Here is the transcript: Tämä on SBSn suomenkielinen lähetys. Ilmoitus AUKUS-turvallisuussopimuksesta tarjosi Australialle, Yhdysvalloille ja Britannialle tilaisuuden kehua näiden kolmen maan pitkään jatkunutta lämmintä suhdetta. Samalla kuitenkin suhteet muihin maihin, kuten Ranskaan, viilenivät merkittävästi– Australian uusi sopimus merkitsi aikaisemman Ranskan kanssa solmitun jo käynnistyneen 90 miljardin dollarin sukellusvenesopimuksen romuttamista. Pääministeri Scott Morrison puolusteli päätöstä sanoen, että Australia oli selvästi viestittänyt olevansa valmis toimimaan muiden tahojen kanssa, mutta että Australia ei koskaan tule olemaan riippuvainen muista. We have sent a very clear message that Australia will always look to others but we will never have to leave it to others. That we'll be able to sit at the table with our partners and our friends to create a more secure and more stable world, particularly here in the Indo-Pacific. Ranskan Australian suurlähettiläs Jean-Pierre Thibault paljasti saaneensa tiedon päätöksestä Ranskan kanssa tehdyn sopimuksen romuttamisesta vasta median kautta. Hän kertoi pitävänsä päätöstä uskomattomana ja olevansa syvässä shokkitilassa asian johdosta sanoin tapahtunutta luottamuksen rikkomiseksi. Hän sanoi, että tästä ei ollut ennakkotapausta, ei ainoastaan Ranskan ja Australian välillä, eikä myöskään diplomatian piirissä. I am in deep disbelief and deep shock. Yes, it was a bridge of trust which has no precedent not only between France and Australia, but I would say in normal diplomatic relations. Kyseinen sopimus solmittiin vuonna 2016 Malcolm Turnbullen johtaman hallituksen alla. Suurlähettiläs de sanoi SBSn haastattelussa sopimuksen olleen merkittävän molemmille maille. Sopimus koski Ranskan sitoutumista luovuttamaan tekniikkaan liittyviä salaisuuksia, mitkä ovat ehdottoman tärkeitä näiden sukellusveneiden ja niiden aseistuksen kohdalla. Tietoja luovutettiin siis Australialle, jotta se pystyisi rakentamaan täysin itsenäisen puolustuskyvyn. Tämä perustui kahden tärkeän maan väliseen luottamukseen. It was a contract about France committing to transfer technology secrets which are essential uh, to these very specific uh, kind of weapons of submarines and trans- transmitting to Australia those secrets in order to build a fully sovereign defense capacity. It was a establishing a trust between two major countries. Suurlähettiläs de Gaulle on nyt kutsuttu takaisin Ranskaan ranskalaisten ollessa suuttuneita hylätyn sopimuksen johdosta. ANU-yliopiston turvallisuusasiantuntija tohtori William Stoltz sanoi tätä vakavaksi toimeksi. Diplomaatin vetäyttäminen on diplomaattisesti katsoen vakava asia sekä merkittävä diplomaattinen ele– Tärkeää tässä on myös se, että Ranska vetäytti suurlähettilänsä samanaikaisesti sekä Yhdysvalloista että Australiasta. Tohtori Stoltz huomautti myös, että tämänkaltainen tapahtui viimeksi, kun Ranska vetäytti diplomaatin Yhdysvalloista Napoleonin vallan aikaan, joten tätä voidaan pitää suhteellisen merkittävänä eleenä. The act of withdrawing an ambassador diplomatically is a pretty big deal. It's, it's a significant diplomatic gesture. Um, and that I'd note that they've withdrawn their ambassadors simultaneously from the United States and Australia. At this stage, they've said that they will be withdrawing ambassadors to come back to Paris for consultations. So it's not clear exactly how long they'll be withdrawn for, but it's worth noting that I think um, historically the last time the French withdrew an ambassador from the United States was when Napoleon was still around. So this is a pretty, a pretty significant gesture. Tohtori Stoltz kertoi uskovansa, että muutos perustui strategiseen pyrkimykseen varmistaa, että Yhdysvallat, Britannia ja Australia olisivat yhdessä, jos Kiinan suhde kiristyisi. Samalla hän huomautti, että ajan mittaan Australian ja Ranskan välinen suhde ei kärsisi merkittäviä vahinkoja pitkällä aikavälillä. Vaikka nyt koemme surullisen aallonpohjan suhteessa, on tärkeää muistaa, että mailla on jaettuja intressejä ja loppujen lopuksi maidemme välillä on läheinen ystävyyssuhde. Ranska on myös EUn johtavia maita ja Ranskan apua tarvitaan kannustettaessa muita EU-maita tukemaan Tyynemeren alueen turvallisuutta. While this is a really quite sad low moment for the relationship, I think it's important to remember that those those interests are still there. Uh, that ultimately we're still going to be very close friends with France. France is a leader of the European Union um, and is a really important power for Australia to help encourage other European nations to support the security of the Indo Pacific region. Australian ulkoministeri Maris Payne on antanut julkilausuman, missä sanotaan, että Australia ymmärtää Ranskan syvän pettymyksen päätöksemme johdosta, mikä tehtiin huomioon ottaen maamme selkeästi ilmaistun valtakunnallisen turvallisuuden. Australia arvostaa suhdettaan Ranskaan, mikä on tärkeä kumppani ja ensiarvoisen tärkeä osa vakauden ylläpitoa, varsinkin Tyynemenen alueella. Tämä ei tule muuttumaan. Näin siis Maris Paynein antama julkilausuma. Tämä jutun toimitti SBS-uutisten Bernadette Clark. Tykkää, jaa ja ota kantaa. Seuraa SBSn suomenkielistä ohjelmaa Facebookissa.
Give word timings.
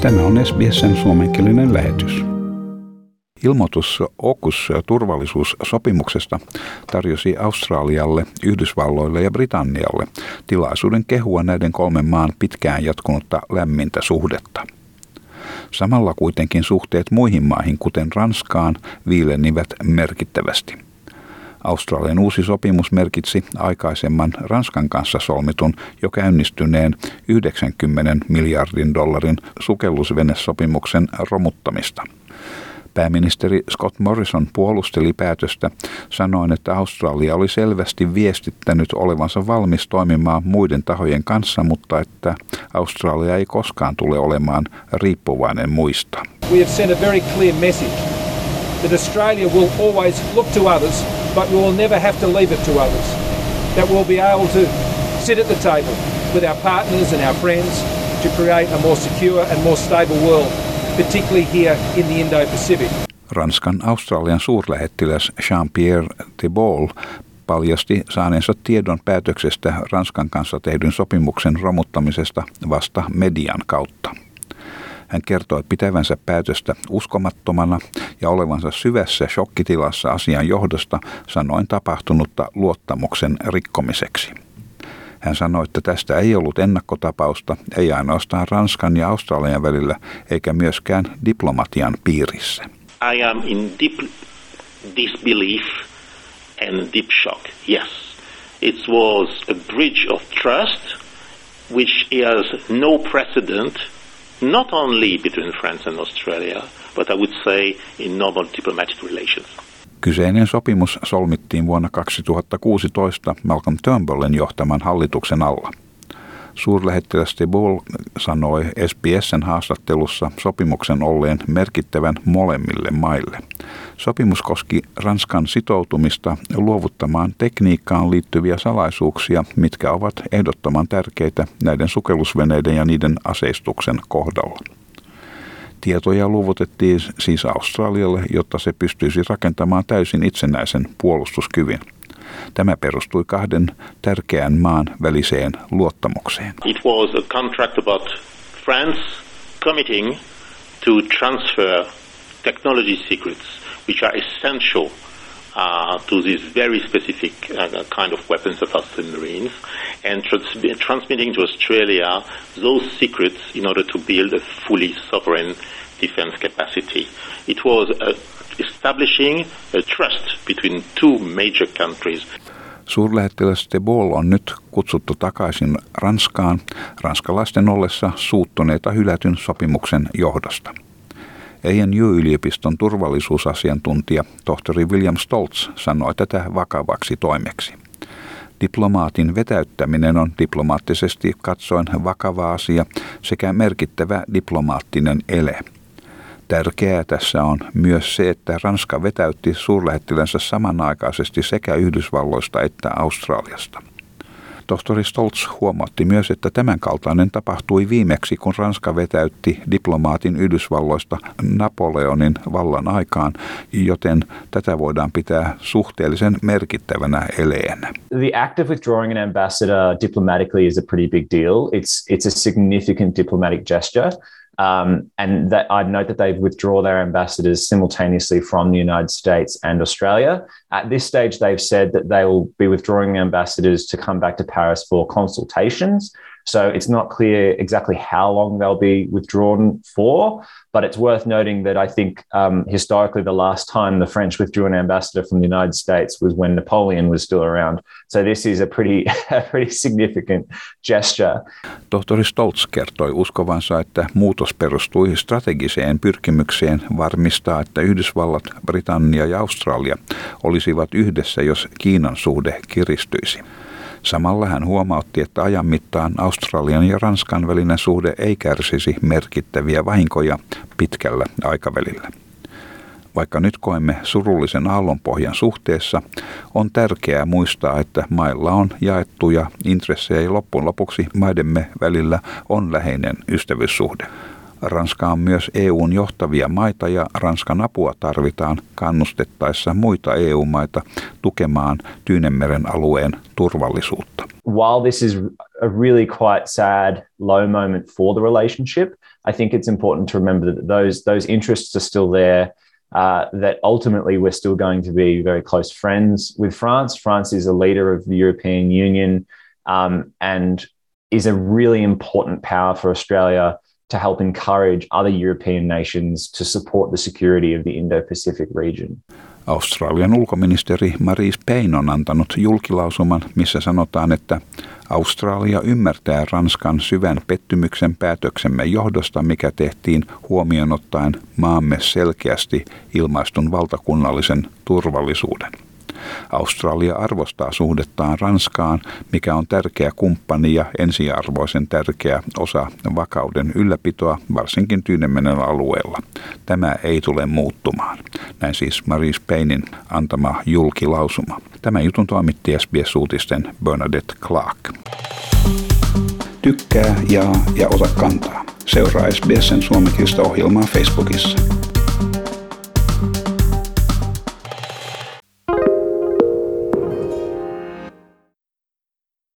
Tämä 0.00 0.22
on 0.22 0.46
SBSn 0.46 0.96
suomenkielinen 0.96 1.74
lähetys. 1.74 2.24
Ilmoitus 3.44 4.02
AUKUS-turvallisuussopimuksesta 4.22 6.40
tarjosi 6.92 7.36
Australialle, 7.36 8.26
Yhdysvalloille 8.44 9.22
ja 9.22 9.30
Britannialle 9.30 10.06
tilaisuuden 10.46 11.04
kehua 11.04 11.42
näiden 11.42 11.72
kolmen 11.72 12.06
maan 12.06 12.32
pitkään 12.38 12.84
jatkunutta 12.84 13.40
lämmintä 13.52 14.00
suhdetta. 14.02 14.66
Samalla 15.70 16.14
kuitenkin 16.14 16.62
suhteet 16.62 17.10
muihin 17.10 17.44
maihin, 17.44 17.78
kuten 17.78 18.08
Ranskaan, 18.14 18.76
viilenivät 19.08 19.68
merkittävästi– 19.84 20.74
Australian 21.64 22.18
uusi 22.18 22.42
sopimus 22.42 22.92
merkitsi 22.92 23.44
aikaisemman 23.56 24.32
Ranskan 24.40 24.88
kanssa 24.88 25.18
solmitun 25.18 25.74
jo 26.02 26.10
käynnistyneen 26.10 26.94
90 27.28 28.16
miljardin 28.28 28.94
dollarin 28.94 29.36
sukellusvenesopimuksen 29.60 31.08
romuttamista. 31.30 32.02
Pääministeri 32.94 33.62
Scott 33.70 33.98
Morrison 33.98 34.46
puolusteli 34.52 35.12
päätöstä 35.12 35.70
sanoen, 36.10 36.52
että 36.52 36.74
Australia 36.74 37.34
oli 37.34 37.48
selvästi 37.48 38.14
viestittänyt 38.14 38.92
olevansa 38.92 39.46
valmis 39.46 39.88
toimimaan 39.88 40.42
muiden 40.44 40.82
tahojen 40.82 41.24
kanssa, 41.24 41.62
mutta 41.62 42.00
että 42.00 42.34
Australia 42.74 43.36
ei 43.36 43.46
koskaan 43.46 43.96
tule 43.96 44.18
olemaan 44.18 44.64
riippuvainen 44.92 45.70
muista. 45.70 46.22
We 46.52 46.58
have 46.58 46.70
sent 46.70 46.92
a 46.92 47.00
very 47.00 47.20
clear 47.34 47.54
message 47.54 47.96
that 48.82 48.92
Australia 48.92 49.48
will 49.48 49.68
always 49.78 50.22
look 50.34 50.46
to 50.46 50.60
others 50.60 51.19
but 51.34 51.48
we 51.50 51.56
will 51.56 51.72
never 51.72 51.98
have 51.98 52.18
to 52.20 52.26
leave 52.26 52.52
it 52.52 52.64
to 52.64 52.72
others. 52.78 53.06
That 53.76 53.88
we'll 53.90 54.04
be 54.04 54.18
able 54.18 54.48
to 54.48 54.66
sit 55.20 55.38
at 55.38 55.48
the 55.48 55.70
table 55.70 55.94
with 56.34 56.44
our 56.44 56.56
partners 56.62 57.12
and 57.12 57.22
our 57.24 57.34
friends 57.34 57.84
to 58.22 58.28
create 58.28 58.68
a 58.74 58.78
more 58.78 58.96
secure 58.96 59.42
and 59.50 59.62
more 59.62 59.76
stable 59.76 60.16
world, 60.26 60.52
particularly 60.96 61.46
here 61.52 61.76
in 61.96 62.06
the 62.06 62.20
Indo-Pacific. 62.20 62.90
Ranskan 63.30 63.80
Australian 63.84 64.40
suurlähettiläs 64.40 65.32
Jean-Pierre 65.50 66.06
Thibault 66.36 66.90
paljasti 67.46 68.02
saaneensa 68.10 68.52
tiedon 68.64 68.98
päätöksestä 69.04 69.74
Ranskan 69.92 70.30
kanssa 70.30 70.60
tehdyn 70.60 70.92
sopimuksen 70.92 71.60
romuttamisesta 71.60 72.42
vasta 72.68 73.04
median 73.14 73.60
kautta. 73.66 74.14
Hän 75.10 75.22
kertoi 75.26 75.62
pitävänsä 75.68 76.16
päätöstä 76.26 76.74
uskomattomana 76.90 77.78
ja 78.20 78.30
olevansa 78.30 78.70
syvässä 78.70 79.26
shokkitilassa 79.28 80.08
asian 80.08 80.48
johdosta 80.48 80.98
sanoin 81.28 81.68
tapahtunutta 81.68 82.48
luottamuksen 82.54 83.36
rikkomiseksi. 83.46 84.32
Hän 85.20 85.34
sanoi, 85.34 85.64
että 85.64 85.80
tästä 85.80 86.18
ei 86.18 86.34
ollut 86.34 86.58
ennakkotapausta, 86.58 87.56
ei 87.76 87.92
ainoastaan 87.92 88.46
Ranskan 88.50 88.96
ja 88.96 89.08
Australian 89.08 89.62
välillä, 89.62 89.96
eikä 90.30 90.52
myöskään 90.52 91.04
diplomatian 91.24 91.94
piirissä. 92.04 92.64
I 93.14 93.22
am 93.22 93.42
in 93.44 93.72
deep 93.80 94.10
disbelief 94.96 95.66
and 96.68 96.88
deep 96.94 97.08
shock. 97.22 97.46
Yes, 97.68 97.88
it 98.62 98.76
was 98.88 99.42
a 99.50 99.74
bridge 99.74 100.08
of 100.10 100.22
trust 100.42 101.00
which 101.74 102.06
has 102.26 102.68
no 102.68 102.98
precedent 102.98 103.74
not 104.40 104.72
only 104.72 105.18
between 105.18 105.52
France 105.60 105.90
and 105.90 105.98
Australia, 105.98 106.62
but 106.96 107.10
I 107.10 107.14
would 107.14 107.32
say 107.44 107.76
in 107.98 108.18
normal 108.18 108.44
diplomatic 108.56 109.02
relations. 109.02 109.46
Kyseinen 110.00 110.46
sopimus 110.46 110.98
solmittiin 111.02 111.66
vuonna 111.66 111.88
2016 111.90 113.34
Malcolm 113.42 113.76
Turnbullen 113.82 114.34
johtaman 114.34 114.80
hallituksen 114.80 115.42
alla. 115.42 115.70
Suurlähettiläs 116.54 117.36
de 117.38 117.46
sanoi 118.18 118.64
SBSn 118.86 119.42
haastattelussa 119.42 120.30
sopimuksen 120.40 121.02
olleen 121.02 121.38
merkittävän 121.46 122.14
molemmille 122.24 122.90
maille. 122.90 123.38
Sopimus 123.96 124.42
koski 124.42 124.82
Ranskan 124.96 125.46
sitoutumista 125.46 126.36
luovuttamaan 126.56 127.34
tekniikkaan 127.38 128.10
liittyviä 128.10 128.58
salaisuuksia, 128.58 129.44
mitkä 129.56 129.92
ovat 129.92 130.14
ehdottoman 130.32 130.88
tärkeitä 130.88 131.46
näiden 131.62 131.88
sukellusveneiden 131.88 132.76
ja 132.76 132.84
niiden 132.84 133.14
aseistuksen 133.24 134.00
kohdalla. 134.08 134.58
Tietoja 135.80 136.28
luovutettiin 136.28 137.00
siis 137.18 137.44
Australialle, 137.44 138.22
jotta 138.32 138.58
se 138.58 138.72
pystyisi 138.72 139.20
rakentamaan 139.28 139.84
täysin 139.86 140.24
itsenäisen 140.24 140.86
puolustuskyvyn. 140.98 141.80
Tämä 142.54 142.76
perustui 142.76 143.24
kahden 143.26 143.66
tärkeän 144.02 144.52
maan 144.52 144.86
väliseen 145.02 145.52
luottamukseen. 145.70 146.54
It 146.64 146.84
was 146.84 147.24
a 147.24 147.26
contract 147.32 147.78
about 147.78 148.08
France 148.64 149.00
committing 149.64 150.16
to 150.84 151.02
transfer 151.18 151.86
technology 152.42 152.96
secrets 153.08 153.60
which 153.88 154.02
are 154.02 154.12
essential 154.16 154.90
uh, 155.56 155.98
to 156.06 156.22
these 156.22 156.42
very 156.54 156.80
specific 156.88 157.32
uh, 157.50 157.84
kind 157.96 158.12
of 158.12 158.20
weapons 158.30 158.62
of 158.62 158.70
submarines 158.96 159.52
and 160.04 160.22
trans- 160.24 160.78
transmitting 160.78 161.34
to 161.34 161.42
Australia 161.42 162.24
those 162.56 162.90
secrets 162.98 163.40
in 163.54 163.66
order 163.66 163.82
to 163.82 163.98
build 163.98 164.32
a 164.32 164.40
fully 164.40 164.94
sovereign 165.10 165.54
defense 166.00 166.36
capacity. 166.38 167.06
It 167.48 167.58
was 167.64 167.90
a 167.90 168.40
establishing 168.60 169.46
a 169.74 169.82
trust 169.96 170.46
between 170.46 170.84
two 171.00 171.18
major 171.18 171.66
countries. 171.78 172.26
Suurlähettiläs 172.86 173.68
de 173.72 173.80
Gaulle 173.86 174.14
on 174.14 174.30
nyt 174.30 174.54
kutsuttu 174.70 175.14
takaisin 175.18 175.78
Ranskaan 175.94 176.60
ranskalaisten 177.00 177.68
ollessa 177.68 178.10
suuttuneita 178.16 178.90
hylätyn 178.90 179.36
sopimuksen 179.36 180.08
johdosta. 180.14 180.74
ANU-yliopiston 181.64 182.78
turvallisuusasiantuntija 182.78 184.24
tohtori 184.44 184.84
William 184.84 185.16
Stoltz 185.16 185.68
sanoi 185.76 186.14
tätä 186.14 186.44
vakavaksi 186.54 187.16
toimeksi. 187.16 187.74
Diplomaatin 188.60 189.34
vetäyttäminen 189.34 190.16
on 190.16 190.32
diplomaattisesti 190.38 191.32
katsoen 191.42 191.86
vakava 192.04 192.52
asia 192.52 192.86
sekä 193.22 193.52
merkittävä 193.52 194.24
diplomaattinen 194.34 195.18
ele– 195.28 195.58
Tärkeää 196.50 197.04
tässä 197.04 197.44
on 197.44 197.58
myös 197.74 198.16
se, 198.16 198.30
että 198.30 198.58
Ranska 198.62 199.02
vetäytti 199.02 199.54
suurlähettilänsä 199.54 200.38
samanaikaisesti 200.38 201.42
sekä 201.42 201.74
Yhdysvalloista 201.74 202.62
että 202.62 202.90
Australiasta. 202.96 203.82
Tohtori 204.66 205.04
Stoltz 205.04 205.48
huomautti 205.60 206.04
myös, 206.04 206.30
että 206.30 206.50
tämänkaltainen 206.52 207.30
tapahtui 207.30 207.88
viimeksi, 207.88 208.36
kun 208.36 208.52
Ranska 208.58 208.96
vetäytti 208.96 209.62
diplomaatin 209.70 210.36
Yhdysvalloista 210.36 211.18
Napoleonin 211.42 212.34
vallan 212.52 212.88
aikaan, 212.88 213.32
joten 213.72 214.20
tätä 214.50 214.78
voidaan 214.78 215.12
pitää 215.12 215.56
suhteellisen 215.58 216.36
merkittävänä 216.42 217.26
eleenä. 217.38 217.92
The 218.18 218.30
act 218.34 218.58
of 218.58 218.68
withdrawing 218.68 219.12
an 219.12 219.18
ambassador 219.18 219.96
diplomatically 220.00 220.66
is 220.66 220.78
a 220.78 220.82
pretty 220.90 221.08
big 221.08 221.26
deal. 221.30 221.66
It's, 221.66 222.14
it's 222.14 222.26
a 222.26 222.30
significant 222.30 223.16
diplomatic 223.16 223.64
gesture. 223.68 224.10
Um, 224.60 225.10
and 225.16 225.50
that 225.52 225.66
I'd 225.70 225.88
note 225.88 226.08
that 226.08 226.18
they've 226.18 226.36
withdrawn 226.36 226.84
their 226.84 227.00
ambassadors 227.00 227.66
simultaneously 227.66 228.42
from 228.42 228.70
the 228.70 228.76
United 228.76 229.10
States 229.10 229.58
and 229.62 229.80
Australia. 229.80 230.44
At 230.70 230.90
this 230.90 231.06
stage, 231.06 231.38
they've 231.38 231.58
said 231.58 231.92
that 231.94 232.10
they 232.10 232.26
will 232.26 232.44
be 232.58 232.68
withdrawing 232.68 233.16
ambassadors 233.16 233.86
to 233.86 233.96
come 233.96 234.20
back 234.20 234.36
to 234.36 234.44
Paris 234.44 234.84
for 234.86 235.06
consultations. 235.06 236.12
So 236.44 236.68
it's 236.68 236.88
not 236.88 237.10
clear 237.10 237.52
exactly 237.58 237.96
how 237.96 238.32
long 238.32 238.58
they'll 238.58 238.78
be 238.78 239.06
withdrawn 239.10 239.82
for, 239.94 240.44
but 240.72 240.84
it's 240.84 240.96
worth 240.96 241.26
noting 241.26 241.64
that 241.64 241.76
I 241.76 241.86
think 241.86 242.24
um, 242.32 242.64
historically 242.68 243.22
the 243.22 243.32
last 243.32 243.68
time 243.72 243.98
the 243.98 244.06
French 244.06 244.38
withdrew 244.38 244.66
an 244.66 244.74
ambassador 244.74 245.26
from 245.28 245.40
the 245.40 245.46
United 245.46 245.74
States 245.74 246.20
was 246.20 246.34
when 246.34 246.54
Napoleon 246.54 247.08
was 247.08 247.22
still 247.22 247.42
around. 247.42 247.80
So 248.08 248.22
this 248.22 248.46
is 248.46 248.60
a 248.60 248.66
pretty, 248.66 249.04
a 249.30 249.40
pretty 249.50 249.70
significant 249.70 250.46
gesture. 250.82 251.40
Tohtori 251.90 252.24
Stoltz 252.24 252.66
kertoi 252.66 253.10
uskovansa, 253.10 253.80
että 253.80 254.06
muutos 254.14 254.54
perustui 254.54 255.16
strategiseen 255.16 255.98
pyrkimykseen 255.98 256.82
varmistaa, 256.96 257.60
että 257.60 257.80
Yhdysvallat, 257.80 258.44
Britannia 258.66 259.26
ja 259.26 259.40
Australia 259.40 259.96
olisivat 260.42 260.94
yhdessä, 260.94 261.42
jos 261.42 261.68
Kiinan 261.78 262.16
suhde 262.16 262.60
kiristyisi. 262.68 263.40
Samalla 264.02 264.46
hän 264.46 264.66
huomautti, 264.66 265.20
että 265.20 265.42
ajan 265.42 265.66
mittaan 265.66 266.12
Australian 266.18 266.84
ja 266.84 266.98
Ranskan 267.02 267.46
välinen 267.46 267.78
suhde 267.78 268.14
ei 268.18 268.36
kärsisi 268.36 268.96
merkittäviä 269.02 269.84
vahinkoja 269.84 270.38
pitkällä 270.76 271.24
aikavälillä. 271.44 272.08
Vaikka 273.16 273.40
nyt 273.40 273.58
koemme 273.58 273.96
surullisen 274.02 274.66
aallonpohjan 274.66 275.34
suhteessa, 275.34 276.02
on 276.54 276.70
tärkeää 276.72 277.26
muistaa, 277.26 277.80
että 277.80 278.04
mailla 278.10 278.52
on 278.52 278.68
jaettuja 278.80 279.46
intressejä 279.64 280.20
ja 280.20 280.32
loppujen 280.32 280.64
lopuksi 280.64 281.06
maidemme 281.14 281.68
välillä 281.80 282.18
on 282.48 282.72
läheinen 282.72 283.16
ystävyyssuhde. 283.28 284.06
Ranska 284.62 285.08
on 285.08 285.18
myös 285.18 285.50
EUn 285.54 285.92
johtavia 285.92 286.48
maita 286.48 286.88
ja 286.88 287.06
Ranskan 287.20 287.60
apua 287.60 287.92
tarvitaan 288.00 288.56
kannustettaessa 288.74 289.74
muita 289.74 290.14
EU-maita 290.14 290.82
tukemaan 291.22 291.78
Tyynemeren 292.04 292.74
alueen 292.74 293.12
turvallisuutta. 293.36 294.24
While 294.46 294.82
this 294.82 295.02
is 295.02 295.16
a 295.62 295.68
really 295.80 296.06
quite 296.06 296.42
sad 296.44 297.02
low 297.18 297.46
moment 297.48 297.86
for 297.96 298.14
the 298.14 298.22
relationship, 298.22 298.92
I 299.28 299.32
think 299.32 299.54
it's 299.54 299.68
important 299.68 300.08
to 300.12 300.18
remember 300.18 300.54
that 300.54 300.66
those 300.66 301.02
those 301.04 301.32
interests 301.32 301.76
are 301.76 301.84
still 301.84 302.10
there. 302.10 302.52
Uh, 302.94 303.40
that 303.40 303.56
ultimately 303.62 304.18
we're 304.18 304.32
still 304.32 304.56
going 304.56 304.82
to 304.82 304.92
be 304.92 305.22
very 305.22 305.42
close 305.42 305.70
friends 305.80 306.34
with 306.38 306.54
France. 306.54 307.00
France 307.02 307.36
is 307.36 307.46
a 307.46 307.52
leader 307.52 307.94
of 307.94 308.04
the 308.04 308.16
European 308.16 308.70
Union 308.72 309.26
um, 309.66 310.12
and 310.20 310.66
is 311.10 311.26
a 311.26 311.34
really 311.34 311.82
important 311.82 312.42
power 312.42 312.74
for 312.74 312.90
Australia 312.90 313.58
to 313.90 313.98
help 313.98 314.20
encourage 314.20 314.86
other 314.90 315.12
European 315.24 315.68
nations 315.68 316.32
to 316.38 316.44
support 316.44 316.90
the 316.90 316.96
security 316.96 317.56
of 317.58 317.62
the 317.62 317.70
Indo 317.70 318.02
Pacific 318.08 318.48
region. 318.56 318.96
Australian 319.46 320.14
ulkoministeri 320.14 320.94
Maris 320.98 321.38
Payne 321.46 321.78
on 321.78 321.90
antanut 321.90 322.34
julkilausuman, 322.36 323.20
missä 323.34 323.60
sanotaan, 323.60 324.12
että 324.12 324.40
Australia 324.90 325.60
ymmärtää 325.60 326.24
Ranskan 326.32 326.80
syvän 326.80 327.20
pettymyksen 327.26 327.96
päätöksemme 327.96 328.64
johdosta, 328.64 329.22
mikä 329.22 329.52
tehtiin 329.56 330.04
huomioon 330.28 330.72
ottaen 330.72 331.12
maamme 331.36 331.76
selkeästi 331.80 332.64
ilmaistun 332.94 333.50
valtakunnallisen 333.50 334.46
turvallisuuden. 334.64 335.52
Australia 336.32 336.94
arvostaa 336.94 337.52
suhdettaan 337.52 338.18
Ranskaan, 338.20 338.80
mikä 339.12 339.34
on 339.34 339.46
tärkeä 339.46 339.90
kumppani 339.96 340.54
ja 340.54 340.64
ensiarvoisen 340.78 341.68
tärkeä 341.68 342.22
osa 342.38 342.66
vakauden 342.94 343.52
ylläpitoa, 343.54 344.18
varsinkin 344.34 344.82
Tyynemenen 344.82 345.38
alueella. 345.38 345.98
Tämä 346.46 346.74
ei 346.82 347.00
tule 347.00 347.26
muuttumaan. 347.26 347.98
Näin 348.40 348.54
siis 348.54 348.86
Maris 348.86 349.20
Paynein 349.20 349.62
antama 349.90 350.42
julkilausuma. 350.46 351.40
Tämä 351.62 351.80
jutun 351.80 352.06
toimitti 352.06 352.52
SBS-uutisten 352.58 353.54
Bernadette 353.64 354.14
Clark. 354.20 354.58
Tykkää, 356.42 357.02
jaa 357.10 357.32
ja 357.56 357.68
ota 357.68 357.88
kantaa. 358.00 358.44
Seuraa 358.66 359.10
SBSn 359.10 359.62
suomenkielistä 359.62 360.22
ohjelmaa 360.22 360.62
Facebookissa. 360.62 361.49